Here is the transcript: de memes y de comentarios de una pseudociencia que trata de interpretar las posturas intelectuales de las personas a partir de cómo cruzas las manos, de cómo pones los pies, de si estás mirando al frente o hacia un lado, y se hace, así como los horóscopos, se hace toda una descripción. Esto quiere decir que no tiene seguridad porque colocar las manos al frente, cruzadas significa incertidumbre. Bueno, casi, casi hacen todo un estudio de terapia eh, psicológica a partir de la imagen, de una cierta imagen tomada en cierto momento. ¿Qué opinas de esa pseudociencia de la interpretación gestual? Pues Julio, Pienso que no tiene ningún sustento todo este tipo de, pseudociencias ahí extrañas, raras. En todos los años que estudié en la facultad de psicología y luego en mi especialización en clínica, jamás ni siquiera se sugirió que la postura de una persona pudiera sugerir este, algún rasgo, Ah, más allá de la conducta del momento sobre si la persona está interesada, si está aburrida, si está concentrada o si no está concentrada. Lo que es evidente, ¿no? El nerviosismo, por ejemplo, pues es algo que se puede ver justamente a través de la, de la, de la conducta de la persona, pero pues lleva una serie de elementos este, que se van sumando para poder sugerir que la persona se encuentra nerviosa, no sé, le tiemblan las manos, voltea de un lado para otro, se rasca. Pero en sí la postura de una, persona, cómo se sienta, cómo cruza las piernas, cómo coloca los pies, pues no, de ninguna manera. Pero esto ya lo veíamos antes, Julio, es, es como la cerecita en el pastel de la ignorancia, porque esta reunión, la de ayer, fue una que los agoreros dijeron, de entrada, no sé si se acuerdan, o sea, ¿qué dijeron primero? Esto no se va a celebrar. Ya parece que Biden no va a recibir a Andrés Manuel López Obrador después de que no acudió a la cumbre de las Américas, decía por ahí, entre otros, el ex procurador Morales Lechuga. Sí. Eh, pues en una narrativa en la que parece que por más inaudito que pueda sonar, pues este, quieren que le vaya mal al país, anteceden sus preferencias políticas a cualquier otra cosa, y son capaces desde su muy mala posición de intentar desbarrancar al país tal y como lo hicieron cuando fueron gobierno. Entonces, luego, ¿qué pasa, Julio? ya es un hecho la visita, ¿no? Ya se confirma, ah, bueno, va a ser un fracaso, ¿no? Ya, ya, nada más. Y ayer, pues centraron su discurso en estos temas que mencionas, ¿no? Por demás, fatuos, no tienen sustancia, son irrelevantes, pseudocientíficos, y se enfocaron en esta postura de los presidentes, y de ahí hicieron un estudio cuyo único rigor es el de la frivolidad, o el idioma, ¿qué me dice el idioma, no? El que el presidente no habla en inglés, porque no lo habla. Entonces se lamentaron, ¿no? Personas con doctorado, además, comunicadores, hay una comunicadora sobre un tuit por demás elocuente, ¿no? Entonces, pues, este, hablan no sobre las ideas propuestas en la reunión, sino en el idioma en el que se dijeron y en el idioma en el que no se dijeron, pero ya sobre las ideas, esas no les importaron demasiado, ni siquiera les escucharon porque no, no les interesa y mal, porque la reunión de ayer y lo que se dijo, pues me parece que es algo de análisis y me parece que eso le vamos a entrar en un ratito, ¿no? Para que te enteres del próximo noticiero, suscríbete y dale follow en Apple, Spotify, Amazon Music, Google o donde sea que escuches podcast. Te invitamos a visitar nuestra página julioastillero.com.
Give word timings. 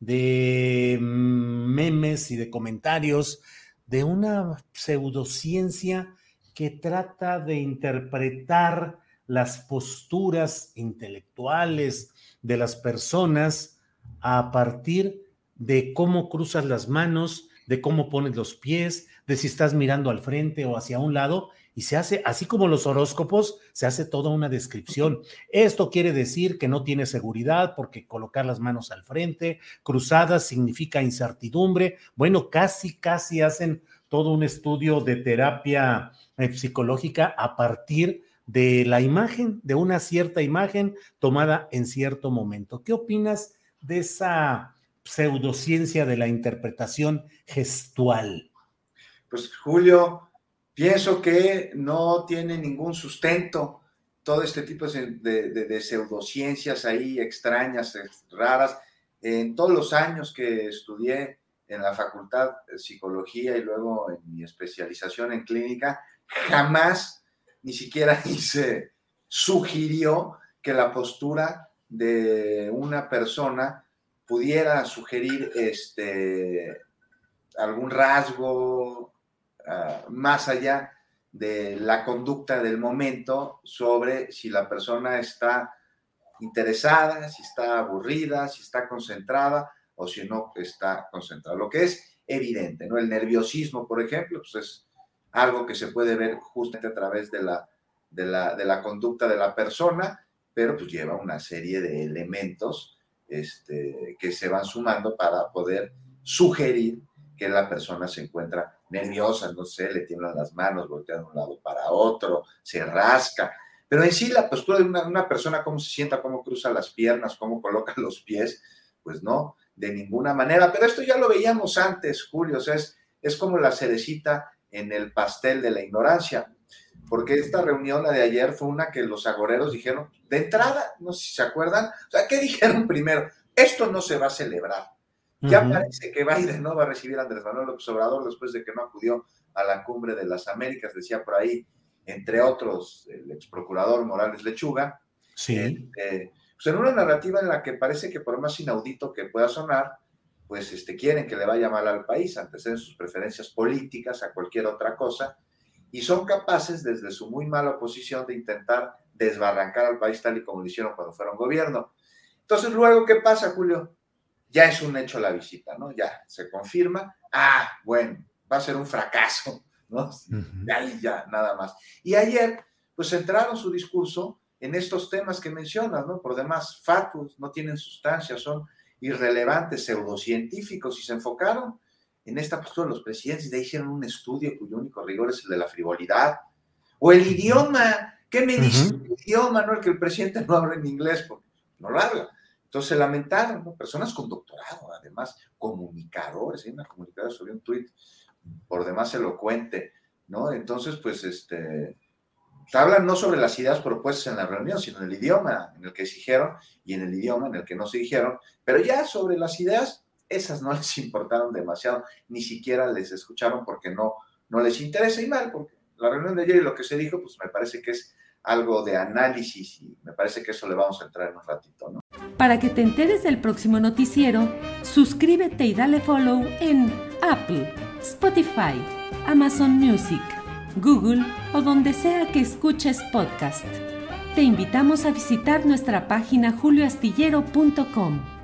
de 0.00 0.98
memes 1.00 2.30
y 2.30 2.36
de 2.36 2.50
comentarios 2.50 3.40
de 3.86 4.04
una 4.04 4.64
pseudociencia 4.72 6.14
que 6.54 6.70
trata 6.70 7.38
de 7.38 7.56
interpretar 7.56 8.98
las 9.26 9.58
posturas 9.58 10.72
intelectuales 10.74 12.12
de 12.42 12.56
las 12.56 12.76
personas 12.76 13.78
a 14.20 14.50
partir 14.50 15.22
de 15.54 15.92
cómo 15.92 16.28
cruzas 16.28 16.64
las 16.64 16.88
manos, 16.88 17.49
de 17.70 17.80
cómo 17.80 18.08
pones 18.08 18.34
los 18.34 18.56
pies, 18.56 19.06
de 19.28 19.36
si 19.36 19.46
estás 19.46 19.74
mirando 19.74 20.10
al 20.10 20.18
frente 20.18 20.64
o 20.64 20.76
hacia 20.76 20.98
un 20.98 21.14
lado, 21.14 21.50
y 21.72 21.82
se 21.82 21.96
hace, 21.96 22.20
así 22.24 22.44
como 22.44 22.66
los 22.66 22.84
horóscopos, 22.88 23.60
se 23.72 23.86
hace 23.86 24.04
toda 24.04 24.30
una 24.30 24.48
descripción. 24.48 25.20
Esto 25.52 25.88
quiere 25.88 26.12
decir 26.12 26.58
que 26.58 26.66
no 26.66 26.82
tiene 26.82 27.06
seguridad 27.06 27.74
porque 27.76 28.08
colocar 28.08 28.44
las 28.44 28.58
manos 28.58 28.90
al 28.90 29.04
frente, 29.04 29.60
cruzadas 29.84 30.48
significa 30.48 31.00
incertidumbre. 31.00 31.98
Bueno, 32.16 32.50
casi, 32.50 32.96
casi 32.96 33.40
hacen 33.40 33.84
todo 34.08 34.32
un 34.32 34.42
estudio 34.42 35.00
de 35.00 35.14
terapia 35.14 36.10
eh, 36.38 36.52
psicológica 36.52 37.32
a 37.38 37.54
partir 37.54 38.24
de 38.46 38.84
la 38.84 39.00
imagen, 39.00 39.60
de 39.62 39.76
una 39.76 40.00
cierta 40.00 40.42
imagen 40.42 40.96
tomada 41.20 41.68
en 41.70 41.86
cierto 41.86 42.32
momento. 42.32 42.82
¿Qué 42.82 42.92
opinas 42.92 43.54
de 43.80 43.98
esa 43.98 44.74
pseudociencia 45.10 46.06
de 46.06 46.16
la 46.16 46.28
interpretación 46.28 47.26
gestual? 47.46 48.50
Pues 49.28 49.54
Julio, 49.56 50.30
Pienso 50.80 51.20
que 51.20 51.72
no 51.74 52.24
tiene 52.24 52.56
ningún 52.56 52.94
sustento 52.94 53.82
todo 54.22 54.42
este 54.42 54.62
tipo 54.62 54.86
de, 54.86 55.80
pseudociencias 55.82 56.86
ahí 56.86 57.20
extrañas, 57.20 57.98
raras. 58.30 58.78
En 59.20 59.54
todos 59.54 59.72
los 59.72 59.92
años 59.92 60.32
que 60.32 60.68
estudié 60.68 61.40
en 61.68 61.82
la 61.82 61.92
facultad 61.94 62.52
de 62.66 62.78
psicología 62.78 63.58
y 63.58 63.62
luego 63.62 64.10
en 64.10 64.20
mi 64.24 64.42
especialización 64.42 65.34
en 65.34 65.44
clínica, 65.44 66.00
jamás 66.26 67.22
ni 67.60 67.74
siquiera 67.74 68.18
se 68.38 68.92
sugirió 69.28 70.38
que 70.62 70.72
la 70.72 70.94
postura 70.94 71.68
de 71.90 72.70
una 72.72 73.06
persona 73.06 73.84
pudiera 74.30 74.84
sugerir 74.84 75.50
este, 75.54 76.78
algún 77.58 77.90
rasgo, 77.90 79.10
Ah, 79.66 80.04
más 80.08 80.48
allá 80.48 80.92
de 81.30 81.76
la 81.78 82.04
conducta 82.04 82.60
del 82.60 82.78
momento 82.78 83.60
sobre 83.62 84.32
si 84.32 84.50
la 84.50 84.68
persona 84.68 85.20
está 85.20 85.72
interesada, 86.40 87.28
si 87.28 87.42
está 87.42 87.78
aburrida, 87.78 88.48
si 88.48 88.62
está 88.62 88.88
concentrada 88.88 89.70
o 89.94 90.08
si 90.08 90.28
no 90.28 90.52
está 90.56 91.08
concentrada. 91.10 91.56
Lo 91.56 91.70
que 91.70 91.84
es 91.84 92.18
evidente, 92.26 92.88
¿no? 92.88 92.98
El 92.98 93.08
nerviosismo, 93.08 93.86
por 93.86 94.02
ejemplo, 94.02 94.40
pues 94.40 94.64
es 94.64 94.86
algo 95.30 95.66
que 95.66 95.76
se 95.76 95.88
puede 95.88 96.16
ver 96.16 96.36
justamente 96.36 96.88
a 96.88 96.94
través 96.94 97.30
de 97.30 97.42
la, 97.42 97.68
de 98.10 98.26
la, 98.26 98.56
de 98.56 98.64
la 98.64 98.82
conducta 98.82 99.28
de 99.28 99.36
la 99.36 99.54
persona, 99.54 100.26
pero 100.52 100.76
pues 100.76 100.90
lleva 100.90 101.14
una 101.14 101.38
serie 101.38 101.80
de 101.80 102.02
elementos 102.02 102.98
este, 103.30 104.16
que 104.18 104.32
se 104.32 104.48
van 104.48 104.64
sumando 104.64 105.16
para 105.16 105.50
poder 105.50 105.92
sugerir 106.22 107.00
que 107.36 107.48
la 107.48 107.68
persona 107.68 108.06
se 108.06 108.22
encuentra 108.22 108.80
nerviosa, 108.90 109.52
no 109.52 109.64
sé, 109.64 109.90
le 109.92 110.00
tiemblan 110.00 110.36
las 110.36 110.52
manos, 110.52 110.88
voltea 110.88 111.16
de 111.16 111.24
un 111.24 111.34
lado 111.34 111.58
para 111.62 111.90
otro, 111.90 112.44
se 112.62 112.84
rasca. 112.84 113.54
Pero 113.88 114.04
en 114.04 114.12
sí 114.12 114.28
la 114.28 114.50
postura 114.50 114.78
de 114.78 114.84
una, 114.84 115.26
persona, 115.26 115.64
cómo 115.64 115.78
se 115.78 115.90
sienta, 115.90 116.20
cómo 116.20 116.44
cruza 116.44 116.70
las 116.70 116.90
piernas, 116.90 117.36
cómo 117.36 117.62
coloca 117.62 117.94
los 117.96 118.20
pies, 118.20 118.62
pues 119.02 119.22
no, 119.22 119.56
de 119.74 119.92
ninguna 119.92 120.34
manera. 120.34 120.70
Pero 120.70 120.86
esto 120.86 121.02
ya 121.02 121.16
lo 121.16 121.28
veíamos 121.28 121.78
antes, 121.78 122.28
Julio, 122.28 122.58
es, 122.58 122.98
es 123.22 123.36
como 123.36 123.58
la 123.58 123.72
cerecita 123.72 124.52
en 124.70 124.92
el 124.92 125.12
pastel 125.12 125.62
de 125.62 125.70
la 125.70 125.80
ignorancia, 125.80 126.54
porque 127.10 127.34
esta 127.34 127.60
reunión, 127.60 128.04
la 128.04 128.12
de 128.12 128.22
ayer, 128.22 128.52
fue 128.52 128.68
una 128.68 128.92
que 128.92 129.02
los 129.02 129.26
agoreros 129.26 129.72
dijeron, 129.72 130.08
de 130.28 130.44
entrada, 130.44 130.92
no 131.00 131.12
sé 131.12 131.24
si 131.24 131.34
se 131.34 131.42
acuerdan, 131.42 131.86
o 131.86 132.10
sea, 132.10 132.28
¿qué 132.28 132.38
dijeron 132.40 132.86
primero? 132.86 133.28
Esto 133.54 133.90
no 133.90 134.00
se 134.00 134.16
va 134.16 134.28
a 134.28 134.30
celebrar. 134.30 134.84
Ya 135.40 135.68
parece 135.68 136.12
que 136.12 136.22
Biden 136.22 136.62
no 136.62 136.76
va 136.76 136.84
a 136.84 136.86
recibir 136.86 137.18
a 137.18 137.22
Andrés 137.22 137.42
Manuel 137.42 137.66
López 137.66 137.88
Obrador 137.88 138.24
después 138.24 138.52
de 138.52 138.62
que 138.62 138.72
no 138.72 138.82
acudió 138.82 139.24
a 139.54 139.64
la 139.64 139.82
cumbre 139.82 140.14
de 140.14 140.24
las 140.24 140.46
Américas, 140.46 140.94
decía 140.94 141.24
por 141.24 141.34
ahí, 141.34 141.66
entre 142.06 142.40
otros, 142.40 143.08
el 143.10 143.28
ex 143.32 143.46
procurador 143.48 144.04
Morales 144.04 144.44
Lechuga. 144.44 145.00
Sí. 145.34 145.90
Eh, 145.96 146.30
pues 146.54 146.66
en 146.66 146.76
una 146.76 146.92
narrativa 146.92 147.40
en 147.40 147.48
la 147.48 147.62
que 147.62 147.72
parece 147.72 148.08
que 148.10 148.20
por 148.20 148.38
más 148.40 148.60
inaudito 148.60 149.12
que 149.12 149.24
pueda 149.24 149.48
sonar, 149.48 149.96
pues 150.46 150.72
este, 150.72 150.94
quieren 150.94 151.26
que 151.26 151.36
le 151.36 151.46
vaya 151.46 151.68
mal 151.68 151.88
al 151.88 152.04
país, 152.04 152.36
anteceden 152.36 152.78
sus 152.78 152.94
preferencias 152.94 153.48
políticas 153.48 154.22
a 154.22 154.32
cualquier 154.32 154.66
otra 154.66 154.94
cosa, 154.94 155.36
y 155.90 156.02
son 156.02 156.24
capaces 156.24 156.82
desde 156.82 157.10
su 157.10 157.30
muy 157.30 157.46
mala 157.46 157.78
posición 157.78 158.26
de 158.26 158.34
intentar 158.34 158.96
desbarrancar 159.14 159.86
al 159.86 159.98
país 159.98 160.20
tal 160.22 160.38
y 160.38 160.44
como 160.44 160.60
lo 160.60 160.66
hicieron 160.66 160.94
cuando 160.94 161.12
fueron 161.12 161.36
gobierno. 161.36 161.92
Entonces, 162.40 162.72
luego, 162.72 163.04
¿qué 163.04 163.16
pasa, 163.16 163.50
Julio? 163.50 163.94
ya 164.50 164.64
es 164.64 164.82
un 164.82 164.96
hecho 164.96 165.20
la 165.20 165.30
visita, 165.30 165.78
¿no? 165.78 165.92
Ya 165.92 166.22
se 166.26 166.50
confirma, 166.50 167.14
ah, 167.32 167.68
bueno, 167.84 168.24
va 168.50 168.56
a 168.56 168.60
ser 168.60 168.76
un 168.76 168.86
fracaso, 168.86 169.64
¿no? 169.88 170.10
Ya, 170.66 170.84
ya, 171.00 171.26
nada 171.30 171.54
más. 171.54 171.74
Y 172.02 172.14
ayer, 172.14 172.64
pues 172.94 173.08
centraron 173.08 173.56
su 173.56 173.70
discurso 173.70 174.40
en 174.58 174.74
estos 174.74 175.08
temas 175.08 175.40
que 175.40 175.50
mencionas, 175.50 176.06
¿no? 176.06 176.20
Por 176.20 176.34
demás, 176.34 176.82
fatuos, 176.84 177.38
no 177.38 177.50
tienen 177.50 177.76
sustancia, 177.76 178.36
son 178.36 178.66
irrelevantes, 179.00 179.84
pseudocientíficos, 179.84 180.98
y 180.98 181.02
se 181.02 181.14
enfocaron 181.14 181.80
en 182.24 182.38
esta 182.38 182.60
postura 182.60 182.86
de 182.86 182.94
los 182.94 183.02
presidentes, 183.02 183.46
y 183.46 183.50
de 183.50 183.56
ahí 183.56 183.62
hicieron 183.62 183.88
un 183.88 184.04
estudio 184.04 184.52
cuyo 184.58 184.78
único 184.78 185.04
rigor 185.04 185.30
es 185.30 185.42
el 185.44 185.50
de 185.50 185.56
la 185.58 185.68
frivolidad, 185.68 186.36
o 186.98 187.12
el 187.12 187.26
idioma, 187.26 188.18
¿qué 188.28 188.44
me 188.44 188.56
dice 188.56 188.88
el 188.88 189.16
idioma, 189.26 189.62
no? 189.62 189.74
El 189.74 189.80
que 189.80 189.90
el 189.90 189.98
presidente 189.98 190.44
no 190.46 190.54
habla 190.54 190.74
en 190.74 190.86
inglés, 190.86 191.24
porque 191.28 191.46
no 191.78 191.90
lo 191.90 192.00
habla. 192.00 192.30
Entonces 192.64 192.90
se 192.90 192.96
lamentaron, 192.96 193.64
¿no? 193.64 193.74
Personas 193.74 194.14
con 194.14 194.28
doctorado, 194.28 194.92
además, 194.92 195.36
comunicadores, 195.58 196.64
hay 196.66 196.72
una 196.72 196.84
comunicadora 196.84 197.34
sobre 197.34 197.52
un 197.52 197.60
tuit 197.60 197.88
por 198.68 198.84
demás 198.84 199.12
elocuente, 199.14 199.92
¿no? 200.28 200.52
Entonces, 200.52 200.96
pues, 200.96 201.24
este, 201.24 201.96
hablan 202.78 203.06
no 203.06 203.16
sobre 203.16 203.40
las 203.40 203.58
ideas 203.58 203.80
propuestas 203.80 204.28
en 204.28 204.36
la 204.36 204.46
reunión, 204.46 204.78
sino 204.78 204.98
en 204.98 205.04
el 205.04 205.14
idioma 205.14 205.72
en 205.76 205.84
el 205.84 205.92
que 205.92 206.06
se 206.06 206.16
dijeron 206.16 206.56
y 206.84 206.94
en 206.94 207.02
el 207.02 207.14
idioma 207.14 207.48
en 207.48 207.56
el 207.56 207.64
que 207.64 207.74
no 207.74 207.86
se 207.86 207.98
dijeron, 207.98 208.38
pero 208.62 208.78
ya 208.78 209.04
sobre 209.04 209.36
las 209.36 209.58
ideas, 209.60 209.99
esas 210.30 210.62
no 210.62 210.72
les 210.72 210.96
importaron 211.04 211.52
demasiado, 211.52 212.04
ni 212.28 212.40
siquiera 212.40 212.90
les 212.90 213.12
escucharon 213.12 213.64
porque 213.64 213.90
no, 213.90 214.14
no 214.48 214.60
les 214.60 214.80
interesa 214.80 215.20
y 215.20 215.26
mal, 215.26 215.50
porque 215.52 215.74
la 215.96 216.08
reunión 216.08 216.36
de 216.36 216.44
ayer 216.44 216.56
y 216.56 216.60
lo 216.60 216.74
que 216.74 216.84
se 216.84 216.96
dijo, 216.96 217.20
pues 217.20 217.36
me 217.42 217.50
parece 217.50 217.82
que 217.82 217.90
es 217.90 218.14
algo 218.42 218.82
de 218.82 218.96
análisis 218.96 219.82
y 219.82 219.98
me 220.02 220.12
parece 220.12 220.42
que 220.42 220.52
eso 220.52 220.66
le 220.66 220.74
vamos 220.74 221.02
a 221.02 221.06
entrar 221.06 221.28
en 221.28 221.36
un 221.36 221.42
ratito, 221.46 221.90
¿no? 221.90 222.00
Para 222.38 222.58
que 222.58 222.70
te 222.70 222.80
enteres 222.80 223.22
del 223.22 223.38
próximo 223.38 223.80
noticiero, 223.80 224.48
suscríbete 224.82 225.66
y 225.66 225.74
dale 225.74 226.00
follow 226.00 226.42
en 226.60 226.90
Apple, 227.20 227.74
Spotify, 228.00 228.82
Amazon 229.26 229.72
Music, 229.72 230.22
Google 230.76 231.22
o 231.52 231.60
donde 231.60 231.92
sea 231.92 232.32
que 232.32 232.40
escuches 232.40 233.02
podcast. 233.12 233.66
Te 234.34 234.42
invitamos 234.42 235.04
a 235.04 235.10
visitar 235.10 235.66
nuestra 235.66 236.08
página 236.08 236.52
julioastillero.com. 236.52 238.39